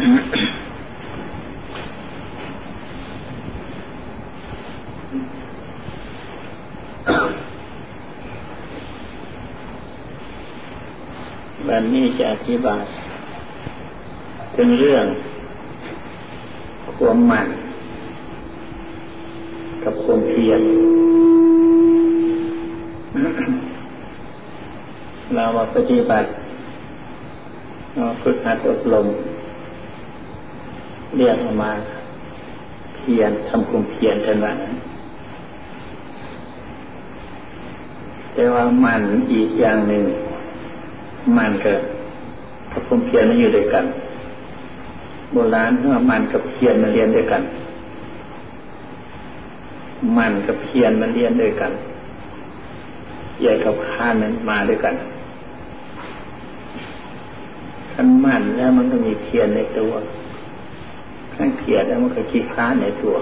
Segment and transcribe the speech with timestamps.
[0.00, 0.06] วั
[11.80, 12.84] นนี้จะอธิบาย
[14.56, 15.04] ถึงเรื่อง
[16.96, 17.48] ความหมัน
[19.84, 20.60] กับความเพียร
[25.34, 26.28] เรามาปฏิบัติ
[27.96, 29.06] เราฝึกหัดอบรม
[31.16, 31.70] เรียกออกมา
[32.96, 34.52] เพียรทำความเพียรกันว่า
[38.34, 39.02] แต่ว่ามัน
[39.32, 40.04] อีกอย่างหนึ่ง
[41.36, 41.76] มันกับ
[42.72, 43.84] กับความเพียรมันอยู่ด้วยกัน
[45.32, 47.42] โบราณว่ามันกับเพียรมันเรียนด้วยกัน
[50.16, 51.72] มันกับเพียรมันเรียนด้วยกัน
[53.40, 54.94] ใหญ่กับข้านนั้นมาด้วยกัน
[57.92, 59.92] ขันมันแล้วมันก็มีเพียรในตัว
[61.40, 63.16] ขันเพียรแล้วมันก็ขี้ค้านในตัว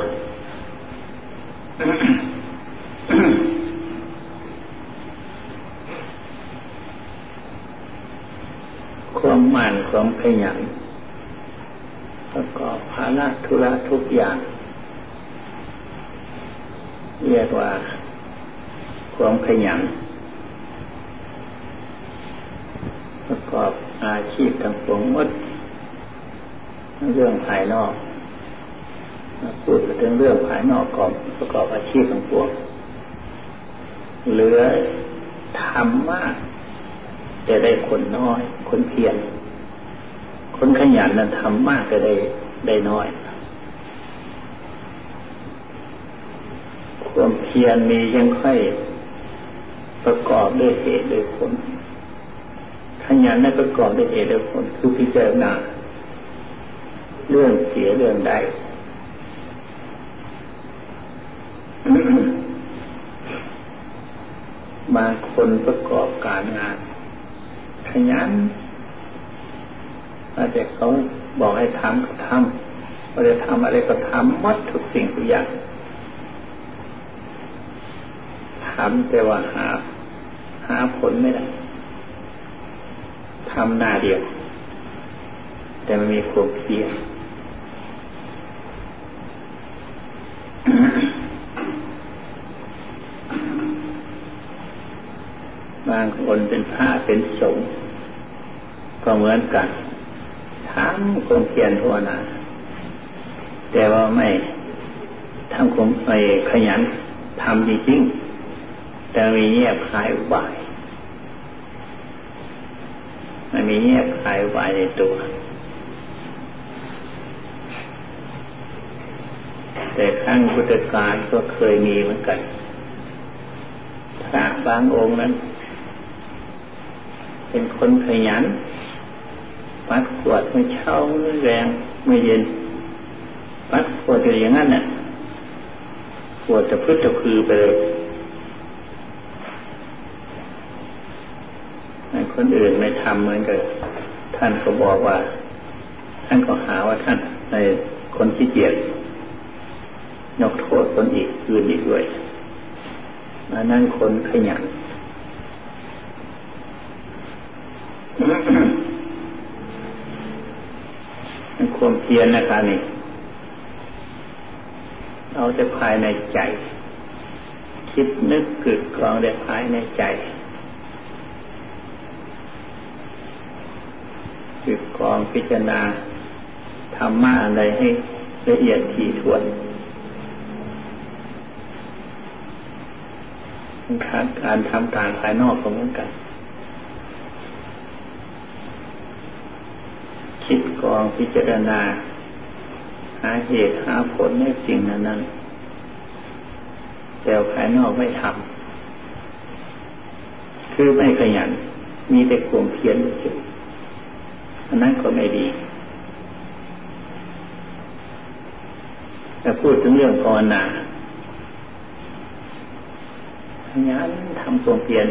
[9.18, 10.58] ความมันความขยัน
[12.32, 14.36] ประกอบภาระธุระทุกอย่าง
[17.26, 17.70] เรียกว่า
[19.16, 19.80] ความขยัน
[23.26, 23.72] ประกอบ
[24.04, 25.28] อาชีพทั้งปวงหมด
[27.14, 27.92] เรื่องภายนอก
[29.70, 32.48] พูดถึงเรื่องภายนอกกอนประกอบอาชีพทั้งปวง
[34.32, 34.60] เหลือ
[35.62, 36.34] ทำมาก
[37.48, 39.14] จะได้คนน้อย คนเพียร
[40.56, 42.14] คนขยันนั้นทำมากก็ได้
[42.66, 43.06] ได้น้อย
[47.06, 48.58] ความเพียรมียังค่อย
[50.04, 51.50] ประกอบด้วยเหตุด้วยผล
[53.04, 55.50] ขยันนั้นประกอบด้วยเหตุด้วยผลคือพิจารณา
[57.30, 58.34] เรื่องเสียเรื่องใด
[64.98, 66.76] บางคนประกอบการงาน
[67.88, 68.30] ขยัน
[70.36, 70.88] อาจจะเขา
[71.40, 75.46] บอกให้ทำก็ทำว่าจะทำอะไรก็ทำมัดทุกสิ่งทุกอย่าง
[78.70, 79.66] ทำแต่ว่าหา
[80.66, 81.44] หาผลไม่ได้
[83.52, 84.20] ทำหน้าเดียว
[85.84, 86.88] แต่มันมีความเพียร
[95.90, 97.64] บางคนเป็นพระเป็นสงฆ์
[99.04, 99.68] ก็เหมือนกัน
[100.72, 102.18] ทำความเพียรทั่วหนา
[103.72, 104.28] แต่ว่าไม่
[105.52, 106.10] ทำความไป
[106.50, 106.80] ขยัน
[107.42, 110.52] ทำจริงๆแต่มีเงียบคลายอุบาย
[113.52, 115.14] มันมีเงียบคลายอุบายในตัว
[119.94, 122.38] แต่ครั้งพุทธกาลก็เคยมีเหมือนกัน
[124.22, 125.32] พระบางองค์นั้น
[127.50, 128.44] เป็นคนขยัน
[129.88, 131.66] ปัดขวดไม่เช่าไม่แรง
[132.06, 132.42] ไม่เย็น
[133.70, 134.82] ปัดขวดอยู่อย่างนั้นน่ะ
[136.42, 137.74] ขวดจะพึ่งจะคือไปเลย
[142.34, 143.58] คนอื่นไม่ทำเหมือนกับ
[144.36, 145.16] ท่านก็บอกว่า
[146.26, 147.18] ท่านก็หาว่าท่าน
[147.50, 147.56] ใน
[148.16, 148.74] คนขี้เกียจ
[150.40, 152.04] ยกโทษคนอีกอื่นอีกด้วย
[153.52, 154.62] อันนั้นคนขยัน
[161.76, 162.78] ความเพียรนะคะนี่
[165.34, 166.38] เอาแต่ภายในใจ
[167.92, 170.02] คิดนึกกึดกรองแต่ภายในใจ
[174.64, 175.80] กึดกรองพิจารณา
[176.96, 177.86] ธรรมะอะไรให้
[178.50, 179.42] ละเอียดถี่ถ้วน
[184.06, 186.08] การการทำการภายนอกก็เหมือนกัน
[190.88, 191.80] คิดกองพิจารณา
[193.22, 195.20] หาเหตุหาผลในสิ่งนั้นนั้น
[197.22, 201.50] แต่ภายนอกไม่ทำคือไม่ขยัน
[202.12, 203.36] มีแต่กลมเพียรเฉย
[204.68, 205.46] อันนั้นก็ไม่ดี
[209.40, 210.62] แต่พูดถึงเรื่องภาวนา
[213.66, 214.10] ขยัน
[214.40, 215.06] ทำกลมเพียร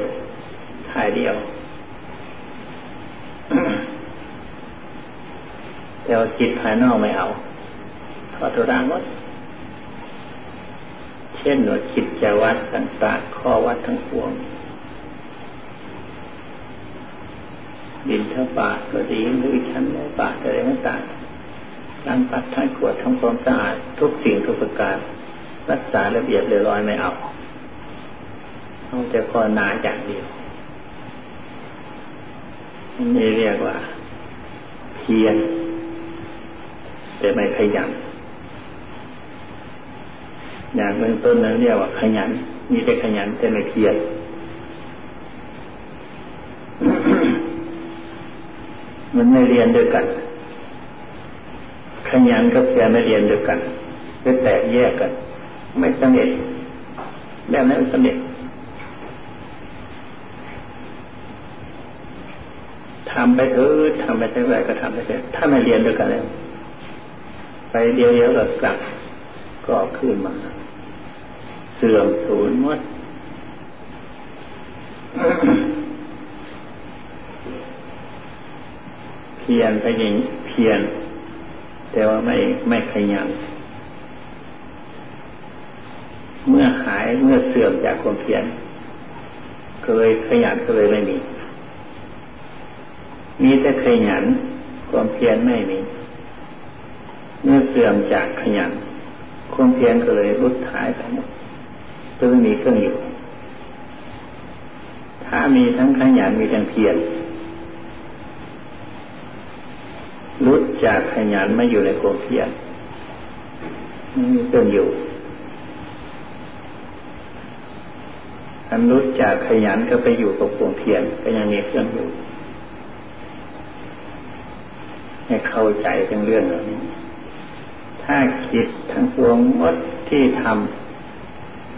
[0.91, 1.35] ถ่ายเดียว
[6.07, 7.27] แต่ว่าจิตภายนอกไม่เอา
[8.33, 9.03] ทอดทุรังวัด
[11.37, 14.31] เช่นว่าจิตจะวัดต่างๆข้อวัดทั้งปวง
[18.09, 21.01] ดินเท่าบาทก็ดีหรือชั้นในบาทอะไรต่าง
[22.07, 24.97] ล้างปัดท้ายขวดทำความสะอาดทุกสิ่งทุกประการ
[25.71, 27.11] รักษาระเบียบเรียบร้อยไม่เอา
[28.87, 30.25] เอาแต่พอนาอย่างเดียว
[33.15, 33.77] นี่เรียกว่า
[34.97, 35.35] เพียร
[37.19, 37.89] แต่ไม่ขยัน
[40.75, 42.29] อย่างเบื้องต้นนั้นเรียกว่าขยัน
[42.71, 43.95] มีแต่ขยันแต่ไม่เพียร
[49.15, 50.05] มันไม่เรียนด้วยกัน
[52.09, 53.59] ขยันกับเพียรไม่เรียนด้วยกัน
[54.23, 55.11] จะแตกแยกกัน
[55.79, 56.29] ไม่สำเร็จ
[57.49, 58.17] แบบนั้นสำเร็จ
[63.11, 66.23] ทำไปเถอะทำไปเท่าไรก็ทำไปเถอะถ้าไม่เรียนด้วยกันแล้ว
[67.95, 68.77] เดียวเดียวก็กลับ
[69.67, 70.33] ก็ขึ้นมา
[71.77, 72.79] เสื่อมสูญหมด
[79.39, 80.13] เพียนไปยิง
[80.47, 80.79] เพียน
[81.91, 82.35] แต่ว่าไม่
[82.69, 83.27] ไม่ขยัน
[86.49, 88.43] เมื่อหายเมื่อเสื่อมจากความเพียร
[89.83, 91.17] เคยขยันก็เลยไม่มี
[93.43, 94.23] มีแต่ขยัน
[94.89, 95.79] ความเพียรไม่มี
[97.47, 98.71] เมื่อเสื่อมจากขยัน
[99.53, 101.27] ความเพียรก็เลยรุดหายไปหมด
[102.17, 102.95] จะไม่มีเครื่องอยู่
[105.25, 106.95] ถ้ามีทั้งขยันมีทั้งเพียร
[110.45, 112.47] รุดจากขยันไม่อยู่ในความเพียร
[114.13, 114.87] ไม่มีเครื่องอยู่
[118.69, 122.07] อันรุดจากขยันก็ไปอยู่กับความเพียรก็ยังมีเครื่องอยู่
[125.27, 126.79] ให้เข้าใจเรื่องเรื่องเหล่านี้
[128.07, 128.19] ถ้า
[128.49, 129.75] คิดทั้งปวงมด
[130.09, 130.43] ที่ท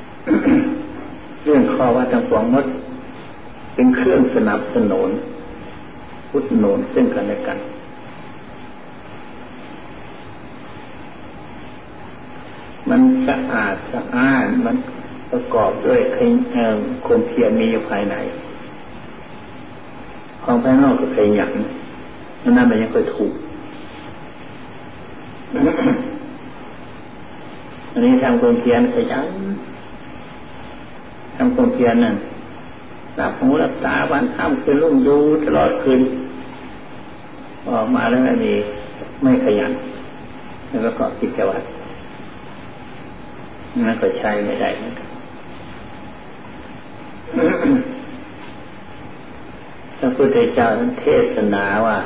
[0.09, 2.65] ำเรื่องข้อว่าทั้งปวงมด
[3.75, 5.09] เป็นเครื่องสนับสนุน
[6.29, 7.57] พุทธนุนซึ่งกันและกัน
[12.89, 14.75] มันสะอาดสะอ้านมัน
[15.31, 18.15] ประกอบด้วยความเพียรมีอยู่ภายใน
[20.43, 21.51] ของภายนอกก็ขยัน
[22.43, 23.33] นั่นนั่นมันยังค่อยถูก
[27.99, 29.27] นนี้ทำความเพียรขยัน
[31.35, 32.15] ทำความเพียรนั่น
[33.19, 36.01] รับหูรับตาวันข้ามคืนรุ่งดูตลอดคืน
[37.69, 38.53] ออกมาแล้วไม่มี
[39.23, 39.71] ไม่ขยัน
[40.83, 41.65] แล้วก็กิจวัตร
[43.87, 45.07] นั่นก็ใช้ไม่ได้เหมือนกัน
[49.99, 50.67] พระพุทธเจ้า
[51.01, 51.05] เท
[51.35, 51.97] ศนาว่า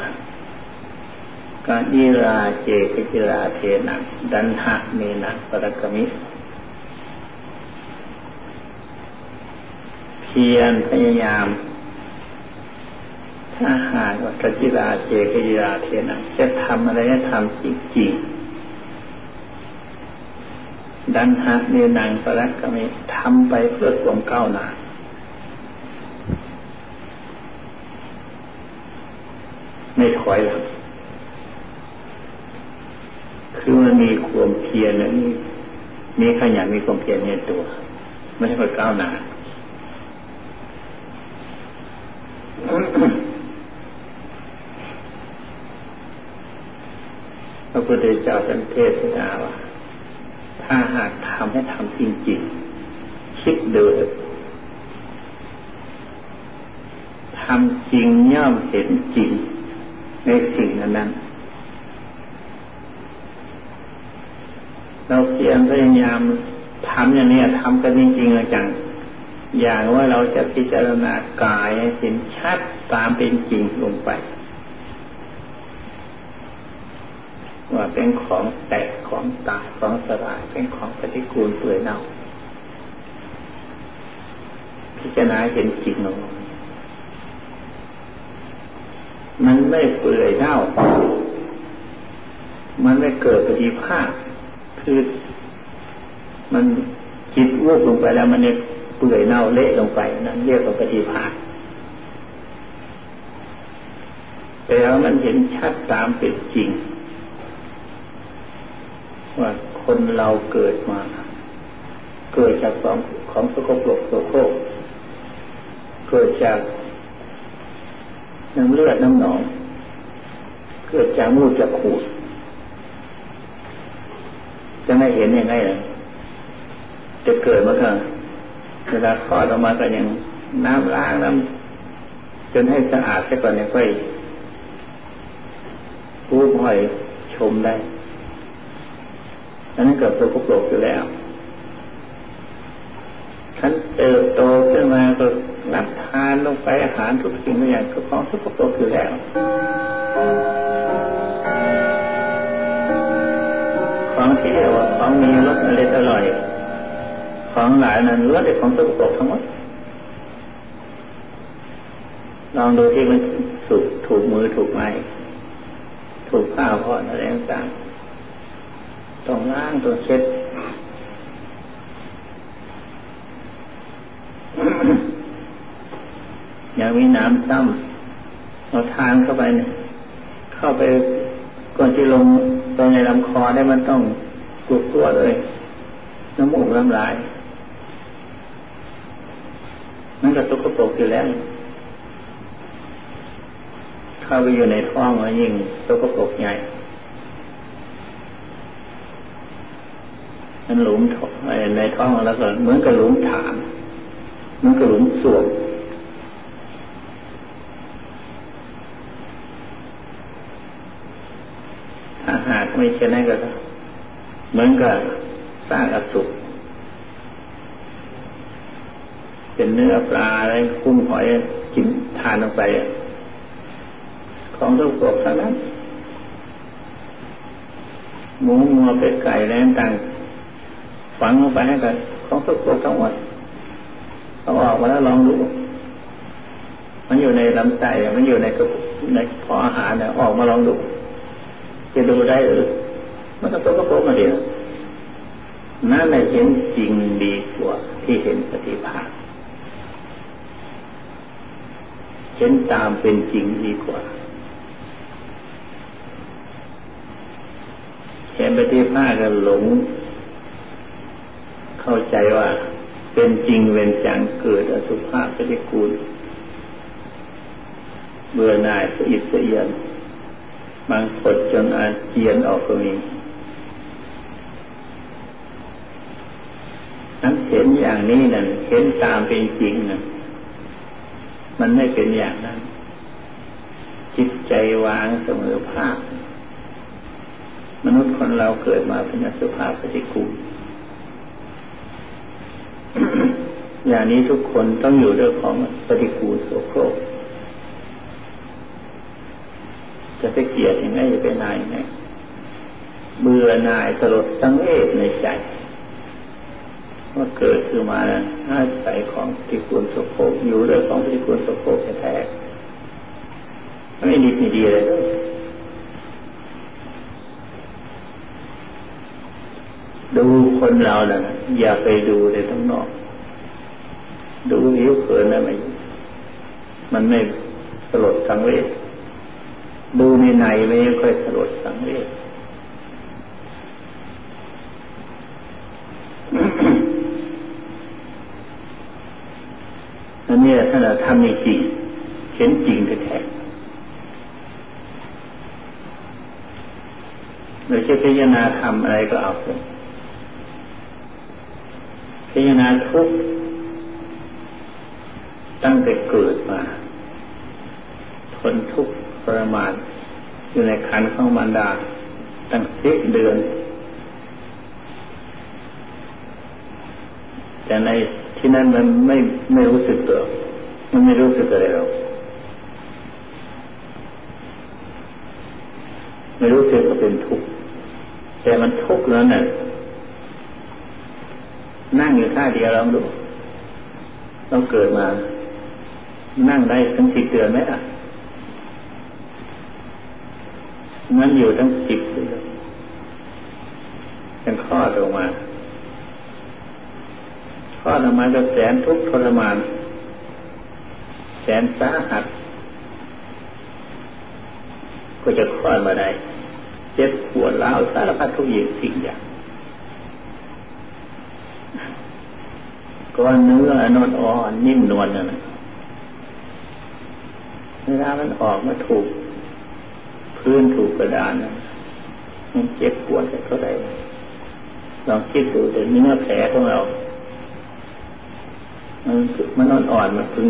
[1.67, 3.95] การยิราเจกจิราเทนะ
[4.33, 6.03] ดันหะเมนะปรกมิ
[10.23, 11.47] เพียรพยายาม
[13.55, 17.65] ถ้าหากว่ากจิราเจกจิราเทนะจะทำอะไรจะทำจ
[17.97, 18.23] ริงๆ
[21.15, 22.83] ดันหะเมนังปรกมิ
[23.15, 24.65] ทำไปเพื่อความก้าวหน้า
[29.95, 30.61] ไม่ถอยหลัง
[33.65, 35.27] คือมันมีความเพียรแล้วมี
[36.21, 37.61] มีขยันมีความเพียรในตัว
[38.37, 39.09] ไม่ใช่คนก้าวหน้า
[47.71, 49.53] พระพุทธเจ้าท่านเทศนาว่า
[50.63, 53.85] ถ้าหากทำให้ทำจริงๆ คิดดู
[57.41, 59.31] ทำจริงย่อมเห็นจริง
[60.25, 61.09] ในสิ่งนั้น
[65.09, 66.21] เราเพียรพยายาม
[66.89, 68.65] ทำอย่างนี้ทำกันจริงๆจัง
[69.61, 71.69] อย่างว่าเราจะพิจารณากาย
[71.99, 72.57] เห็นชัด
[72.93, 74.09] ตามเป็นจริงลงไป
[77.75, 81.97] ว่าเป็นของแตกของตายของสลายเป็นของปฏิกูลเปื่อยเน่า
[84.99, 86.17] พิจารณาเห็นจริงลง
[89.45, 90.55] มันไม่เปื่อยเน่า
[92.85, 94.09] มันไม่เกิดปฏิภาค
[94.83, 94.99] คือ
[96.53, 96.65] มัน
[97.35, 98.55] จิตวูบลงไปแล้วมันเนี่ย
[98.97, 101.31] เปื่อยเน่าเละลงไปนั่นเรียกว่าปฏิภาค
[104.65, 106.69] แต่แล้วมันเห็นชัดตามเป็นจริง
[109.39, 109.49] ว่า
[109.83, 110.99] คนเราเกิดมา
[112.35, 112.97] เกิดจากของ
[113.31, 114.51] ของสกปรกโสโครก
[116.09, 116.59] เกิดจาก
[118.57, 119.39] น้ำเลือดน้ำหนอง
[120.89, 122.01] เกิดจากมูดจากขูด
[124.87, 125.77] จะไม่เห็นยังไงล่ะ
[127.25, 127.89] จะเกิดมาก็
[128.89, 130.05] เวลาคลอดออกมาก็ยัง
[130.65, 133.87] น้ำล้างน้ำจนให้สะอาดแค่ก่อนเนี่ยค่อย
[136.27, 136.77] ผู้พ่อย
[137.35, 137.75] ชมได้
[139.75, 141.03] อันนั้นเกิดตัวกปรกอยู่แล้ว
[143.57, 145.25] ฉันเติบโตขึ้นมาก็
[145.73, 149.11] รับทานลงไปอาหารทุกสิ่งทุกอย่างก็ของทุกปรกอยู่แล้ว
[154.23, 156.23] ของที่เรียว่าของมีรสอร่อยอร่อย
[157.53, 159.41] ของหลายนั้นล้วนแต่ของสกปรกทั้งหมด
[162.57, 163.19] ลองดูที่มัน
[163.67, 164.87] สุกถูกมือถูกไม้
[166.29, 167.65] ถูกข้าวพออะไรต่าง
[169.27, 170.21] ต้องล้างตัวเช็ด
[176.77, 179.67] อย่างมีน้ำซ้ำเราทานเข้าไปเนี่ย
[180.55, 180.83] เข้าไป
[181.77, 182.25] ก่อนที่ลง
[182.75, 184.01] ไปในลำคอได้มันต้อง
[184.67, 185.31] กุดตัวเลย
[186.37, 187.13] น้ำมูกน้ำลาย
[190.21, 191.25] นั่นก็ตุกปรกอยู่แล้ว
[194.23, 195.51] เข้าไปอยู่ในท้องแล้วยิ่ง
[195.87, 196.53] ตุกปรกใหญ่
[200.67, 201.01] มันหลุม
[201.77, 203.53] ในท้องแล้วก็เหมือนกับหลุมฐาน
[204.59, 205.45] เหมือนกับหลุมสวม
[212.23, 213.35] ถ้าหาก ไม่เช่นนั้นก็
[214.51, 214.95] เหมือนกับ
[215.69, 216.27] สร้างอสุก
[219.55, 221.25] เป็นเนื้อปลาอะไรคุ้มหอย
[221.73, 221.85] กิน
[222.19, 222.61] ทานลงไป
[224.55, 225.53] ของทุกข์ทั้งนั้น
[228.43, 229.91] หมูงัวเป็ดไก่แล้วต่าง
[231.19, 231.95] ฝังลงไปให้กัน
[232.27, 233.13] ของทุกข์ทั้งหมด
[234.43, 235.35] เอาออกมาแล้วลองดู
[237.07, 238.65] มันอยู่ในลำไส้มันอยู่ในกระ
[239.15, 240.73] ในพออาหารเนี่ยออกมาลองดู
[241.93, 242.63] จะดูได้หรือ
[243.39, 244.35] มันก็ตัวกระโปรงมาเดียว
[245.91, 246.47] นั่นแหละเห็น
[246.77, 246.91] จริง
[247.23, 249.07] ดีกว่าที่เห็นปฏิภาณ
[252.37, 254.01] เห็นตามเป็นจริงดีกว่า
[258.35, 259.63] เห็นปฏิภาณก็หลง
[261.81, 262.47] เข้าใจว่า
[263.13, 265.91] เป็นจริงเวนจังเกิดอสุภาพปฏิกูล
[268.33, 269.67] เบื่อหน่ายสะอิดสะเอียน
[270.89, 272.91] บางกดจนอาเจียนออกก็มี
[277.21, 280.01] นั้นเห็นอย่างนี้นั่นเห็นตามเป็นจริงนั่น
[281.59, 282.59] มันไม่เป็นอย่างนั้น
[284.15, 284.53] จิตใจ
[284.85, 285.97] วางเสมอภาค
[287.85, 290.31] มนุษย์คนเราเกิดมาเป็นสุภาพปฏิกูล
[293.89, 295.55] อย่างนี้ทุกคนต้องอยู่ด้วยของ
[295.87, 296.93] ปฏิกูลโสโครก
[300.23, 301.77] จะไปเกลียดยังไงจะไปนายยังไง
[303.21, 305.27] เบื่อนายสลดสังเวชในใจ
[307.15, 307.99] ว่าเกิดขึ้นมา
[308.49, 314.83] อาศัยของที่ควรสกโภกอยู่ด้วยของที่ควรสกโภกแท้ๆไม่ดีไม่ดีเลย
[320.17, 320.25] ดู
[320.59, 321.19] คนเรานะ่ะ
[321.59, 322.87] อย่าไปดูในทั้งนอก
[324.51, 325.57] ดูหิวเขินนะมัน
[326.93, 327.19] มันไม่
[327.89, 328.65] สลดสังเวช
[329.99, 332.07] ดูในในไม่ค่อยสลดสังเวช
[340.27, 341.59] อันนี้ถ้าเราทำจริง
[342.35, 343.17] เห็นจริงแท้
[347.67, 349.59] โดยจะพิจารณาทำอะไรก็เอาเถอะ
[352.29, 353.07] พิจารณาทุก
[355.63, 356.61] ตั้งแต่เกิดมา
[358.37, 359.73] ทนทุกข์ ทรมาน
[360.51, 361.69] อยู่ในคันของมารดา
[362.51, 363.35] ตั้งสิบเดือน
[367.65, 367.89] แต่ใน
[368.37, 369.17] ที่นั้นมันไม่
[369.53, 370.19] ไม่รู้สึกตัว
[370.91, 371.89] มันไม่รู้สึกอะไรหรอก
[376.39, 377.45] ไม่รู้สึกว่าเป็นทุกข์
[378.43, 379.41] แต่มันทุกข์แล้วน่ะ
[381.99, 383.01] นั่งอยู่ท่าเดียวลองดู
[384.51, 385.05] ต้องเกิดมา
[386.49, 387.77] นั่งได้ทั้งสิบเดือนไหมอะ
[391.19, 392.41] มันอยู่ทั้งสิบเดือน
[394.41, 395.25] เป็นข้อออกมา
[397.79, 399.57] ข้อออกมาก็แสนทุกข์ทรมาน
[401.43, 402.23] แสนสาหัส
[405.23, 406.09] ก็จะคลอดมาได้
[406.95, 409.19] เจ็บปวดร้าวสารพัดทุกอย่างสิ่งอย่าง
[413.17, 415.31] ก้อนเนื้อนอนอ่อนนิ่มนวลนั่น
[417.85, 419.05] เวลามันออกมาถูก
[420.43, 421.33] พื้นถูกกระดาน
[422.53, 423.71] มันเจ็บปวดเท่าไหร่
[425.07, 426.77] ลองคิดดูแต่เนื้อแผลของเรา
[429.05, 429.17] มัน
[429.57, 430.47] มันนอนอ่อนมันพึ่ง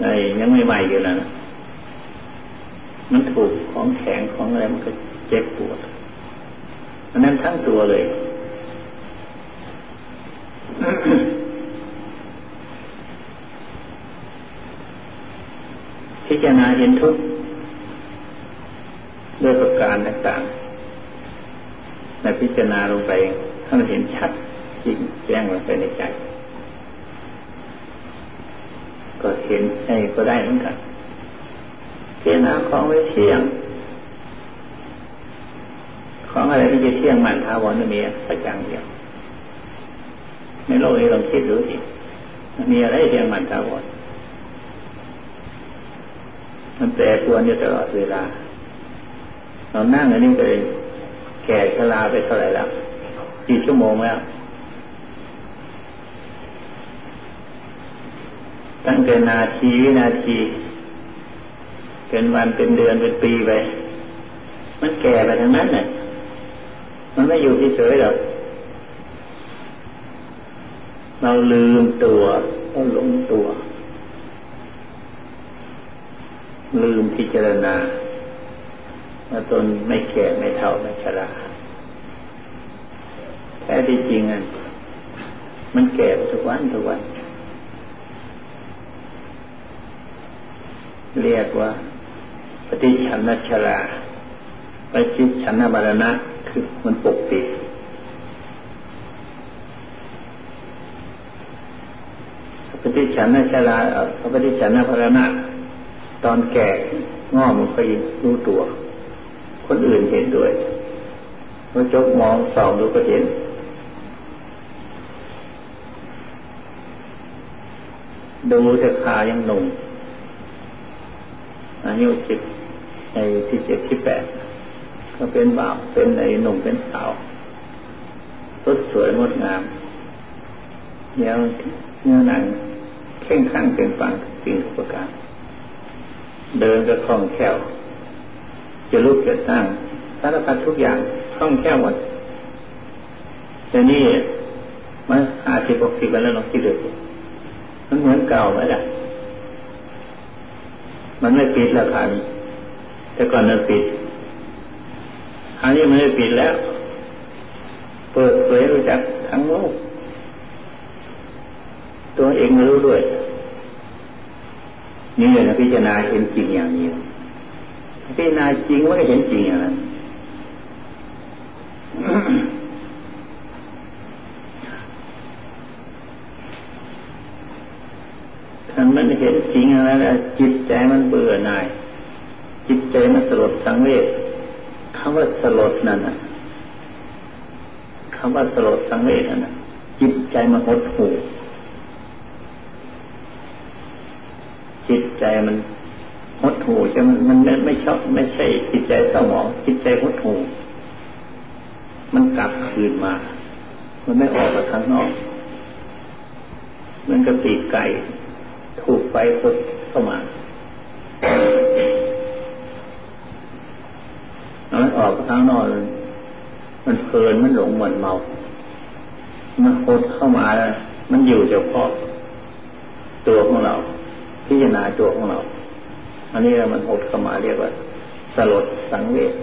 [0.00, 1.14] ไอ้ยังไม่ใหม่อยู่นะ
[3.12, 4.90] มันถูกของแข็งของอะไรมันก็
[5.28, 5.78] เจ็บปวด
[7.12, 8.02] อันนั้นทั้งตัวเลย
[16.32, 17.20] พิจารณาเห็นทุกข์
[19.42, 23.12] ด้วยประการต่างๆในพิจารณาลงไป
[23.64, 24.30] ถ้ามันเห็นชัด
[24.84, 26.02] จริงแจ้งลงไปในใจ
[29.20, 30.76] ก็เห็นใช่ก็ได้เหมือนกัน
[32.20, 33.40] พิจารณาของไม่เที่ยง
[36.30, 38.82] ของอะไรที่จะเที่ยงมันท้าวรไม่มีสักอย่างเดียว
[40.66, 41.76] ในโลกนี้ลองคิดดูสิ
[42.72, 43.84] มีอะไรเที่ยงมันท้าวร
[46.80, 48.22] มันแปรปรวนอยู่ตลอดเวลา
[49.70, 50.58] เรานั่งอันนี้ก็เลย
[51.46, 52.68] แก่ชราไปเท่าไหร่แล้ว
[53.48, 54.18] กี่ชั่วโมงแล้ว
[58.86, 60.36] ตั้งแต่นาทีวินาที
[62.08, 63.52] เป็นวันเป็นเดือนเป็นปีไป
[64.80, 65.86] มันแก่ไปทั้งนั้นเนี่ย
[67.14, 68.16] มันไม่อยู่เฉยๆหรอก
[71.22, 72.22] เราลืมตัว
[72.70, 73.44] เราหลงตัว
[76.82, 77.74] ลืมพิจารณา
[79.30, 81.28] ว่าตนไม่แก่ไม่เท่าไม่ชรา
[83.62, 84.40] แท้ที่จริงอะ
[85.74, 87.00] มันแก่ทุกวันทุกวัน
[91.22, 91.70] เรียกว่า
[92.68, 93.78] ปฏิชันนชรา
[94.92, 96.10] ปฏิชันนบารณะ
[96.48, 97.46] คือมันปกปิด
[102.82, 103.78] ปฏิชันนชรา
[104.34, 105.24] ปฏิชันนบารณะ
[106.24, 106.68] ตอนแก่
[107.36, 108.60] งอมันก็ยิรู้ตัว
[109.66, 110.50] คนอื่นเห็นด้วย
[111.70, 113.22] เมื่อจกมองส่องดูก็เห็น
[118.50, 119.64] ดูแต่ขายังหนุ่ม
[121.86, 122.40] อายุสิบ
[123.14, 124.24] ในสิบเจ็ดสิบแปด
[125.16, 127.10] ก็เป็นบ่าวเป็นในหนุ่มเป็นสาว
[128.64, 129.62] สดสวยงดงาม
[131.18, 131.32] เนื้อ
[132.04, 132.42] เนื้อหนัง
[133.24, 135.08] เข่งข้างเป็นปังสิ่งทุกประการ
[136.60, 137.56] เดินก็คล่องแคล่ว
[138.90, 139.64] จะลุกจะตั้ง
[140.20, 140.98] สารพัดทุกอย่าง
[141.36, 141.94] คล่องแคล่วหมด
[143.70, 144.04] แต่นี่
[145.10, 146.72] มันอาสิบหกสิบแล้วลองคิดดู
[147.88, 148.80] มันเหมือนเก่าไหมล่ะ
[151.22, 152.08] มันไม่ปิดแล้วคัน
[153.14, 153.82] แต่ก่อนมันปิด
[155.62, 156.54] อันนี้มันไม่ปิดแล้ว
[158.12, 159.70] เปิดเผยรู้จักทั้งโลก
[162.18, 163.00] ตัวเองรู้ด้วย
[165.20, 166.86] นี่เลยนะพิจารณาเห็นจริงอย่างนี้
[168.04, 169.74] พิจารณาจริงมันก็เห็นจริงอย่างนั้น
[178.70, 181.66] ถ้ามันเห็นจริงอะไรแล้วจิตใจมันเบื่อหน่าย
[182.68, 184.04] จิตใจมันสลดสังเวช
[184.96, 186.14] คำว่าสลดนั่นนะ
[188.16, 189.52] คำว่าสลดสังเวชนั่นนะ
[190.00, 191.10] จิตใจมันหดหู่
[194.88, 195.56] จิต ใจมัน
[196.42, 200.34] หดหูใช่มันมันไม่ชอบไม่ใช่จิตใจเศร้าหมองจิตใจหดหู
[202.14, 203.14] มันกลับคืนมา
[204.04, 205.10] มันไม่ออกมาข้างนอก
[207.08, 207.84] มันก็ตีไก่
[208.82, 209.54] ถูกไฟกด
[209.88, 210.18] เข้ามา
[214.82, 215.64] มันออกข้างนอก
[216.86, 218.12] มันเพลินมันหลงมันเมา
[219.62, 220.72] มันโคตรเข้ามาแล้ว
[221.10, 221.88] มันอยู่เฉพาะ
[223.26, 223.74] ตัวของเรา
[224.52, 225.38] พิจารณาตัวของเรา
[226.32, 227.70] อันนี้มันหดเข้ามาเรียกว่า
[228.36, 229.34] สลดสังเวช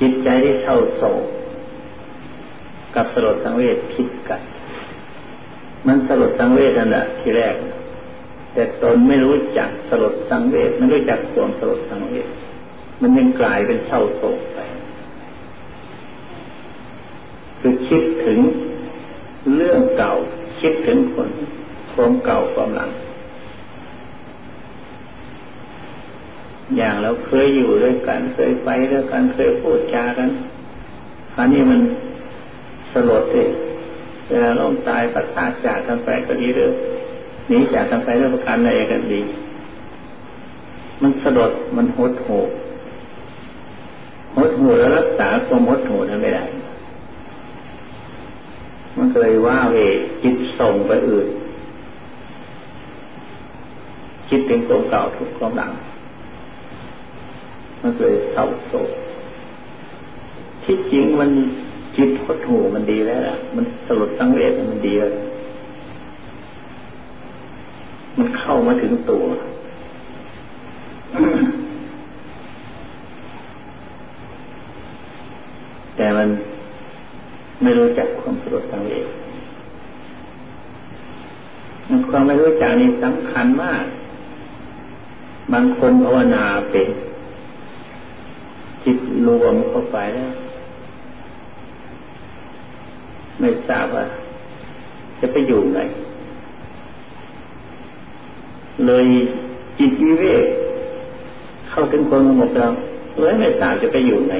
[0.00, 1.24] จิตใจที่เศร้าโศก
[2.94, 4.40] กับสลดสังเวชผิดกัน
[5.86, 7.54] มันสลดสังเวชนั่นแหละทีแรก
[8.54, 12.28] แต่ตนไม่รู้จักสลดสังเวชไม่รู้จักความสลดสังเวช
[13.00, 14.58] มันยังกลายเป็นเศร้าโศกไป
[17.60, 18.40] คือคิดถึง
[20.60, 21.30] คิดถึงคน
[21.92, 22.90] ความเก่าความหลัง
[26.76, 30.30] อย่างเราเคยอยู่ด้วยกันเคยไปด้วยกันเคยพูดจากัน
[31.34, 31.80] คราวนี้มัน
[32.92, 33.48] สลดเลย
[34.28, 36.72] เวลาล้มตายปัดพาจากกันไปก็ดีเรื่อง
[37.48, 39.20] หนีจากกันไปด้วยประการใดกันดี
[41.02, 42.38] มันสลดมันหดหู
[44.36, 46.44] หดหูแล้วรักษาความหดหูนั้นไม่ได้
[48.98, 49.76] มันเลยว่าเว
[50.22, 51.28] จิตส่งไปอื่น
[54.28, 55.72] คิดถึงความเก่าทุกความหลัง
[57.82, 58.90] มันเลยเศร้าโศก
[60.64, 61.30] ที่จริงมัน
[61.96, 65.10] จิตพดหูมันดีแล้วล่ะ มันสลดสังเวชมันดีแล้ว
[68.18, 69.24] มันเข้ามาถึงตัว
[77.68, 79.06] ไม่รู้จักความสลดสังเวช
[82.10, 83.84] ความไม่รู้จักนี่สำคัญมาก
[85.52, 86.88] บางคนภาวนาเป็น
[88.84, 90.30] จิตรวมเข้าไปแล้ว
[93.40, 94.04] ไม่ทราบว่า
[95.20, 95.80] จะไปอยู่ไหน
[98.86, 99.06] เลย
[99.78, 100.44] จิตวิเวก
[101.70, 102.72] เข้าถึงความสงบแล้ว
[103.18, 104.36] เลยไม่ทราบจะไปอยู่ไหน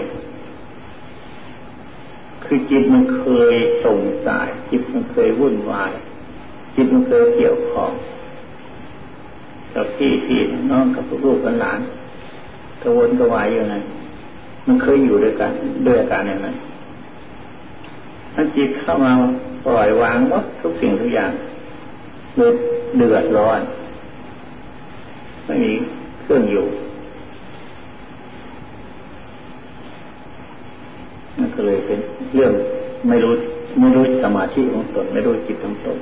[2.50, 5.92] คือจิตมันเคยส่งสาย จิตมันเคยวุ่นวาย
[6.74, 7.92] จิตมันเคยเกี่ยวข้อง
[9.74, 11.80] กับพี่พี่น้องกับลูกกับหลาน
[12.82, 13.84] กระวนกระวายอยู่นั้น
[14.66, 15.52] มันเคยอยู่ด้วยกัน
[15.86, 16.56] ด้วยการอย่างนั้น
[18.34, 19.12] ถ้าจิตเข้ามา
[19.64, 21.30] ปล่อยวางหมดทุกสิ่งทุกอย่าง
[22.36, 23.60] เดือดร้อน
[25.46, 25.72] ไม่มี
[26.22, 26.64] เครื่องอยู่
[31.38, 31.98] นั่นก็เลยเป็น
[32.34, 32.52] เรื่อง
[33.08, 33.32] ไม่รู้
[33.80, 35.98] ไม่รู้สมาธิของตน ไม่รู้จิตของตน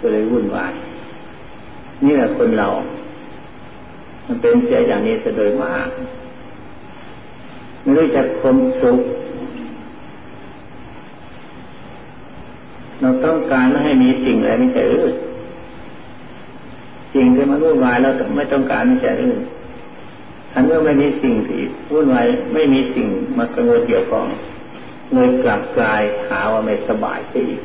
[0.00, 0.72] ก็เลยวุ่นวาย
[2.04, 2.68] นี่แหละคนเรา
[4.26, 5.88] มันเป็นเสียอย่างนี้จะโดยมาก
[7.82, 9.00] ไม่รู้จักความสุข
[13.00, 15.14] เราต้องการไม่ให้มีสิ่งอะไรไม่ใช่อื่น
[17.14, 19.57] สิ่งที่มันวุ่นวายเราไม่ต้องการไม่ใช่อื่นอั
[20.58, 23.06] นเมื่อไม่มีสิ่งที่วุ่นวายไม่มีสิ่ง
[23.38, 24.26] มากังวลเกี่ยวข้อง
[25.12, 27.62] เลยกลับกลายหาว่าไม่สบายไปอีก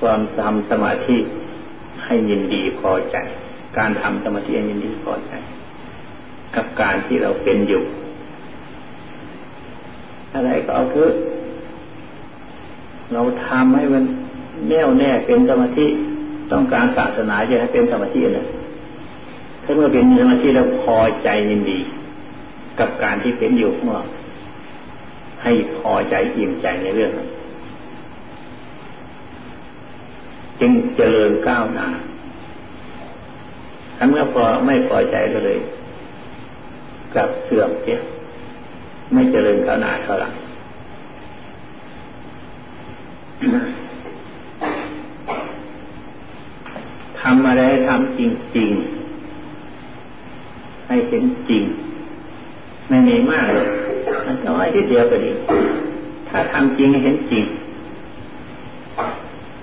[0.00, 1.18] ความทำสมาธิ
[2.04, 3.16] ให้ยินดีพอใจ
[3.78, 5.32] การทำสมาธิให้ยินดีพอใจ
[6.56, 7.82] กับการที่เราเป็นอยู่
[10.34, 11.12] อะไรก็เอาเถอะ
[13.12, 14.04] เราทำให้มัน
[14.68, 15.86] แน่วแน่เป็นสมาธิ
[16.52, 18.46] ต้องการศาสนาจะให้เป็นสมาธิเลย
[19.62, 21.78] ถ้าเมื่อเป็นสมาธิแล้วพอใจยินดี
[22.78, 24.02] กับการที่เป็นอยู่ของเรา
[25.42, 27.28] ให้พอใจอิ่มใจในเรื่องนั้น
[30.60, 31.88] จึงเจริญก้าวหน้า
[33.96, 35.58] ถ้าเมื่อพอไม่พอใจก็เลย
[37.14, 37.98] กลับเสื่อมเสีย
[39.12, 40.28] ไม่เจริญก้าวหน้าเท่าไหร่
[47.20, 48.20] ทำอะไรทำจ
[48.56, 48.70] ริง
[49.58, 51.62] ๆ ให้เห็นจริง
[52.88, 53.66] ไม่มีมากเลย
[54.26, 55.30] มันน้อยที่เดียวก็ดี
[56.28, 57.44] ถ้าทำจริงเห็นจริง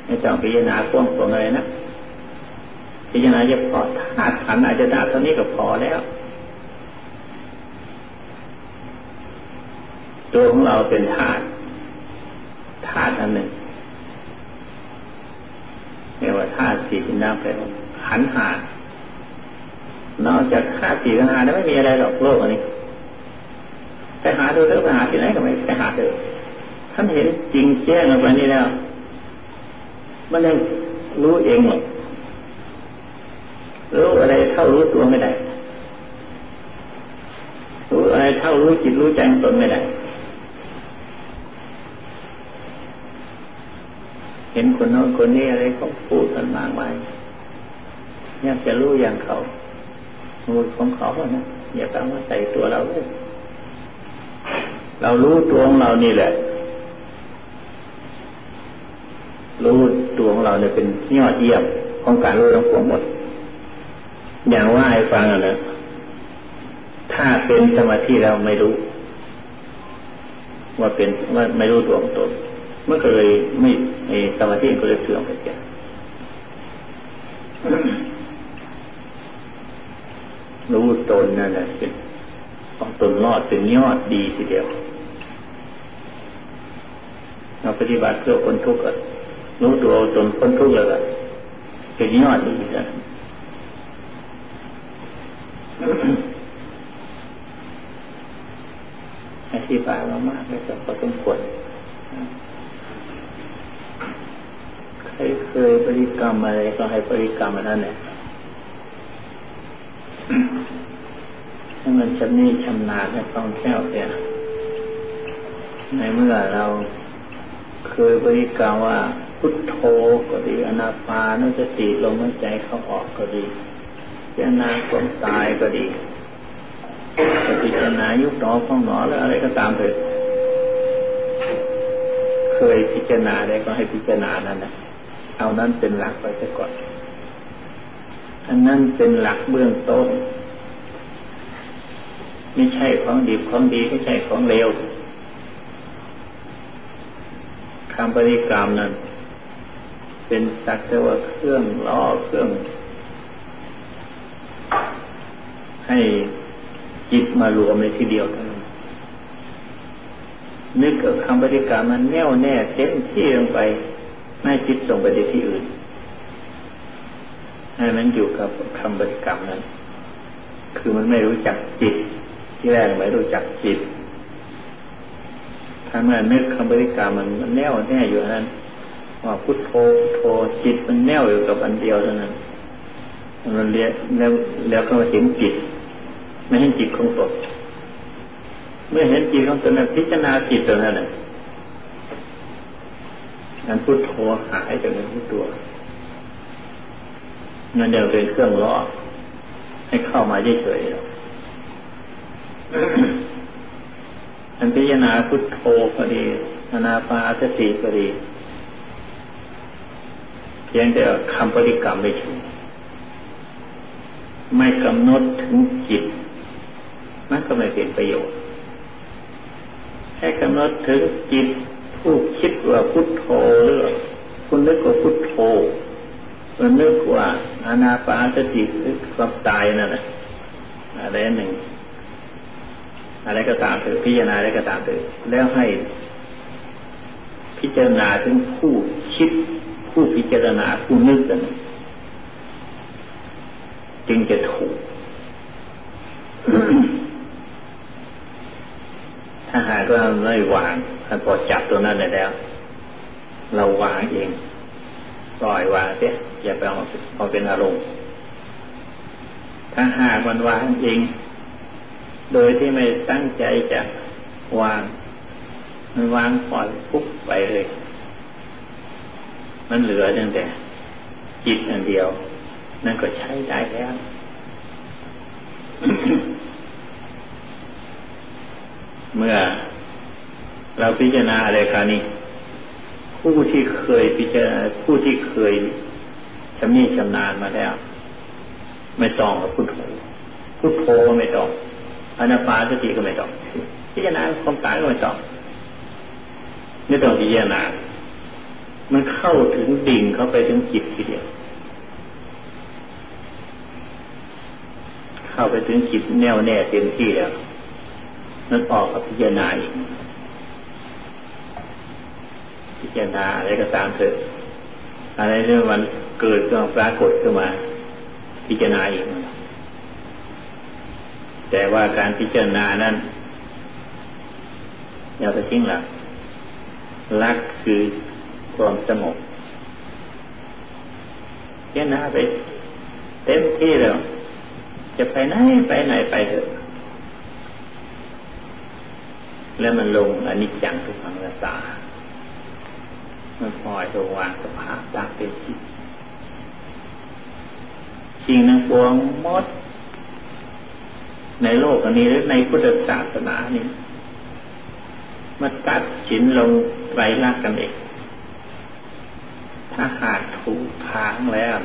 [0.06, 1.64] ไม่ต้องพิจารณากว้างตรงอะไรนะ
[3.10, 6.00] พิจารณาจะพอธาตุขันอาจจะได้เท่านี้ก็พอแล้ว
[10.34, 11.44] ตัวของเราเป็นธาตุ
[12.90, 13.48] ธาตุอันหนึ่ง
[16.20, 17.46] เรียกว่า ธาตุสี่น้ำไป
[18.06, 18.48] ขันหา
[20.26, 22.62] นอกจากธาตุสี่ขันหาแล้วไม่มีอะไรหรอกโลกอันนี้
[24.22, 26.12] ไปหาดูเถอะไปหาที่ไหนก็ไม่ไปหาเถอะ
[26.94, 28.66] ท่านเห็นจริงแจ้งออกไปนี่แล้ว
[30.32, 30.56] มันยัง
[31.24, 31.82] รู้เองหรอก
[33.98, 35.32] รู้อะไรเท่ารู้ตัวไม่ได้
[37.92, 39.80] รู้อะไรเท่ารู้จิตรู้ใจตนไม่ได้
[44.56, 46.94] เห็นคนโน้นคนนี้อะไรเขาพูดกันมากมาย
[48.44, 49.36] อยากจะรู้อย่างเขา
[50.48, 51.44] มูดของเขาเนะ
[51.76, 53.06] อย่าต้งมาใส่ตัวเราเลย
[55.02, 56.30] เรารู้ตัวของเรานี่แหละ
[59.66, 59.80] รู้
[60.20, 60.86] ตัวของเราเนี่ยเป็น
[61.18, 61.64] ยอดเยี่ยม
[62.04, 63.02] ของการรู้ทั้งปวงหมด
[64.52, 65.56] อย่างว่าให้ฟังอะนะ
[67.14, 68.74] ถ้าเป็นสมาธิเราไม่รู้
[70.80, 72.30] ว่าเป็นว่าไม่รู้ตัวของตน
[72.88, 73.30] มื่อก็เลย
[73.62, 73.72] ไม่
[74.38, 75.54] สมาธิก็เลยเสื่อมไปแก่
[80.74, 81.92] รู้ตนนั่นแหละเป็น
[82.78, 84.66] ของตนรอดเป็นยอดดีทีเดียว
[87.62, 88.82] เราปฏิบัติเพื่อคนทุกข์
[89.62, 91.04] รู้ตัวตนคนทุกข์เลย
[91.96, 92.84] เป็นยอดดีจ้ะ
[99.54, 101.38] อธิบายมามากเลยแต่พอสมควร
[105.18, 107.96] ใครเคยบริกรรมอะไรก็ให้บริกรรมนนั้นแหละ
[111.80, 114.08] ให้มันชำนิชำนาญให้ต้องแค่วเนี่ย
[115.98, 116.66] ในเมื่อเรา
[117.90, 119.00] เคยบริกรรมว่า
[119.40, 119.78] พุทโธ
[120.30, 123.44] ก็ดี อนาปานสติลมหายใจเข้าออกก็ดี
[124.34, 125.86] พิจารณาความตายก็ดี
[127.62, 129.94] พิจารณายุบหนอฟองหนอหรืออะไรก็ตามเถิด
[132.56, 134.72] เคยพิจารณาได้ก็ให้พิจารณานั่นนะ
[135.38, 136.72] เอานั้นเป็นหลักไปซะก่อน
[138.48, 140.08] อันนั้นเป็นหลักเบื้องต้น
[142.56, 144.70] ไม่ใช่ของดีของดีไม่ใช่ของเลว
[147.94, 148.92] คำปฏิกรรมนั้น
[150.28, 152.48] เป็นสักแต่ว่าเครื่องล้อเครื่อง
[155.88, 156.00] ให้
[157.12, 158.62] จิตมารวมในที่เดียวเท่านั้น
[160.82, 163.60] นึกกับคำปฏิกรรมมันแน่วแน่เต็มที่ลงไป
[164.46, 165.64] ไม่จิตส่งไปที่อื่น
[167.78, 169.62] ให้มันอยู่กับคำบริกรรมนั้น
[170.78, 171.96] คือมันไม่รู้จักจิต
[172.58, 173.80] ที่แรกไม่รู้จักจิต
[175.88, 178.46] ถ้าเมื่อนึกคำบริกรรมมันมันแน่วแน่อยู่นั้น
[179.26, 180.22] ว่าพุทโธพุทโธ
[180.64, 182.32] จิตมันแน่วอยู่กับอันเดียวเท่านั้น
[183.58, 183.86] มันเรีย
[184.20, 184.32] แล้ว
[184.70, 185.54] แล้วก็เห็นจิต
[186.48, 187.32] ไม่เห็นจิตของตน
[188.90, 190.96] เมื่อเห็นจิตของตนนั้นพิจารณาจิตตัวนั้น
[193.68, 194.12] นั้นพุทโธ
[194.50, 195.44] หายจากในทุกตัว
[197.78, 198.76] นั่นเดียวเป็นเครื่องล่อ
[199.88, 200.90] ให้เข้ามาเฉยๆ
[204.60, 205.60] อันพิจารณาพุทโธ
[205.96, 206.24] ก็ดี
[206.72, 208.08] อนาปาสติก็ดี
[210.68, 212.42] เพียงแต่คำปฏิกรรมไม่ถูก
[214.58, 215.56] ไม่กำหนดถึง
[215.90, 216.04] จิต
[217.30, 218.36] มันก็ไม่เป็นประโยชน์
[220.20, 221.02] ให้กำหนดถึง
[221.32, 221.48] จิต
[222.08, 223.26] ผู้คิดว่าพุทโธ
[223.66, 223.84] หรือ
[224.48, 225.34] คุณนึกว่าพุทโธ
[226.60, 227.26] มันนึกว่า
[227.66, 230.04] อานาปาสติคือความตายนั่นแหละ
[231.02, 231.52] อะไรหนึ่ง
[233.26, 235.66] อะไรก็ตามเถอะพิจารณาอะไรก็ตามเถอะแล้วให้
[237.60, 238.74] พิจารณาถึงผู้
[239.16, 239.30] คิด
[239.92, 241.40] ผู้พิจารณาผู้นึกกัน
[244.08, 244.76] จึงจะถูก
[249.50, 250.76] ถ้าหากว่าไม่วาง
[251.08, 252.30] ถ้าพอจับตัวนั้นได้แล้ว
[253.56, 254.30] เราวางเอง
[255.42, 256.12] ปล่อยวางเสีย
[256.44, 256.76] อย่าไปเอา
[257.16, 257.82] เอาเป็นอารมณ์
[259.74, 261.00] ถ้าหากมันวางจริง
[262.34, 263.82] โดยที่ไม่ตั้งใจจะ
[264.62, 264.82] วาง
[265.96, 267.66] มันวางปล่อยปุ๊บไปเลย
[269.70, 270.44] มันเหลือตั้งแต่
[271.46, 272.08] จิตอันเดียว
[272.86, 273.94] นั่นก็ใช้ได้แล้ว
[279.18, 279.36] เมื่อ
[280.80, 282.02] เราพิจารณาอะไรกันนี่
[283.22, 285.54] ผู้ที่เคยพิจารณาผู้ที่เคย
[286.60, 287.74] ชำนิชำนาญมาแล้ว
[289.00, 289.76] ไม่ต้องกับพุทโธ
[290.60, 291.48] พุทโธก็ไม่ต้อง
[292.20, 293.30] อนาปาสติก็ไม่ต้อง
[293.94, 295.16] พิจารณาความตายก็ไม่ต้อง
[296.88, 297.62] ไม่ต้องพิจารณา
[298.94, 301.24] มันเข้าถึงดิ่งเข้าไปถึงจิตทีเดียว
[305.32, 307.32] เข้าไปถึงจิตแน่วแน่เต็มที่แล้ว
[308.50, 309.72] นั่นออกกับพิจารณาอีก
[312.86, 314.14] พิจารณาอะไรก็ตามเถอะ
[315.20, 315.82] อะไรเรื่องมัน
[316.22, 317.48] เกิดก็ปรากฏขึ้นมา
[318.48, 319.04] พิจารณาอีก
[321.52, 322.96] แต่ว่าการพิจารณานั้น
[325.20, 325.84] อย่าไปทิ้งหลัก
[327.24, 327.82] ลักคือ
[328.56, 329.16] ความสงบ
[331.64, 332.18] พิจารณาไป
[333.26, 333.96] เต็มที่แล้ว
[334.98, 335.36] จะไปไหน
[335.68, 336.46] ไปไหนไปเถอะ
[339.62, 341.54] แล้วมันลงอนิจจังทุกขังรักษา
[343.40, 345.58] มันปล่อยตัววางสภาพตามเป็นจริง
[348.26, 348.94] สิ่งนั้นปวง
[349.26, 349.46] มด
[351.44, 353.66] ในโลกอันนี้หรือในพุทธศาสนานี่
[355.42, 356.50] มาตัดสินลง
[356.92, 357.74] ไตรลักษณ์กันเอง
[359.74, 361.58] ถ้าหากถูกทางแล้ว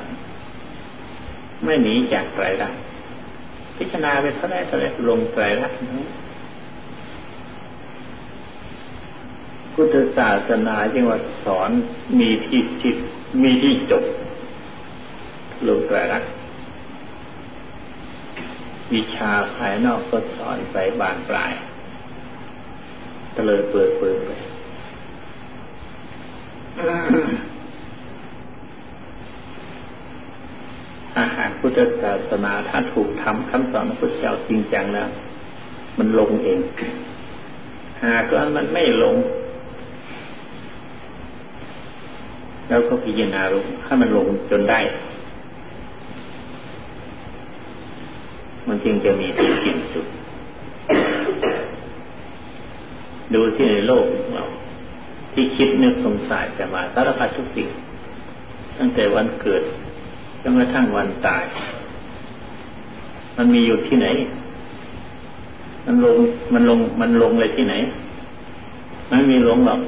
[1.65, 2.81] ไม่หนีจากไตรลักษณ์
[3.77, 6.09] พิจารณาไปเท่าไรเท่าไรลงไตรลักษณ์นั้น
[9.83, 11.71] พุทธศาสนาจึงว่าสอน
[12.19, 12.97] มีที่จิต
[13.43, 14.05] มีที่จบ
[15.67, 16.31] ลงไตรลักษณ์
[18.93, 21.53] วิชาภายนอกก็สอนไปบานปลาย
[23.35, 24.31] ตะเลยเปิดเปิดไป
[31.19, 35.09] อาหารพุทธศาสนาถ้าถูกทำคำสอนของพระเจ้าจริงจังแล้ว
[35.99, 36.61] มันลงเอง
[38.05, 39.17] หากว่ามันไม่ลง
[42.71, 44.81] แล้วก็พิจารณาลงถ้ามันลงจนได้
[48.69, 50.07] มันจึงจะมีที่สิ้นสุด
[53.35, 54.45] ดูที่ในโลกของเรา
[55.33, 57.69] ที่คิดนึกสงสัยแต่มาสารพัดทุกสิ่ง
[58.79, 59.63] ตั้งแต่วันเกิด
[60.43, 61.45] จนกระทั่งวันตาย
[63.37, 64.07] มันมีอยู่ที่ไหน
[65.87, 66.17] มันลง
[66.55, 67.75] มันลงมันลงเลยที่ไหน
[69.11, 69.81] มันมีหลงหรอก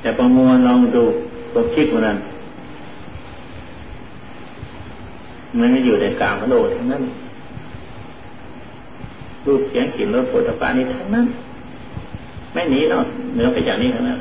[0.00, 1.04] แต่ประมวลลองดู
[1.52, 2.18] ความคิดมันนั้น
[5.58, 7.02] มันไม่อยู่ในกลางโลกทั้งนั้น
[9.46, 11.26] รูปเสียงกลิ่นรสผลิตภัณฑ์นี้ทั้งนั้น
[12.52, 14.18] ไม่หนีเนาะเหนือไปจากนี้ทั้งนั้น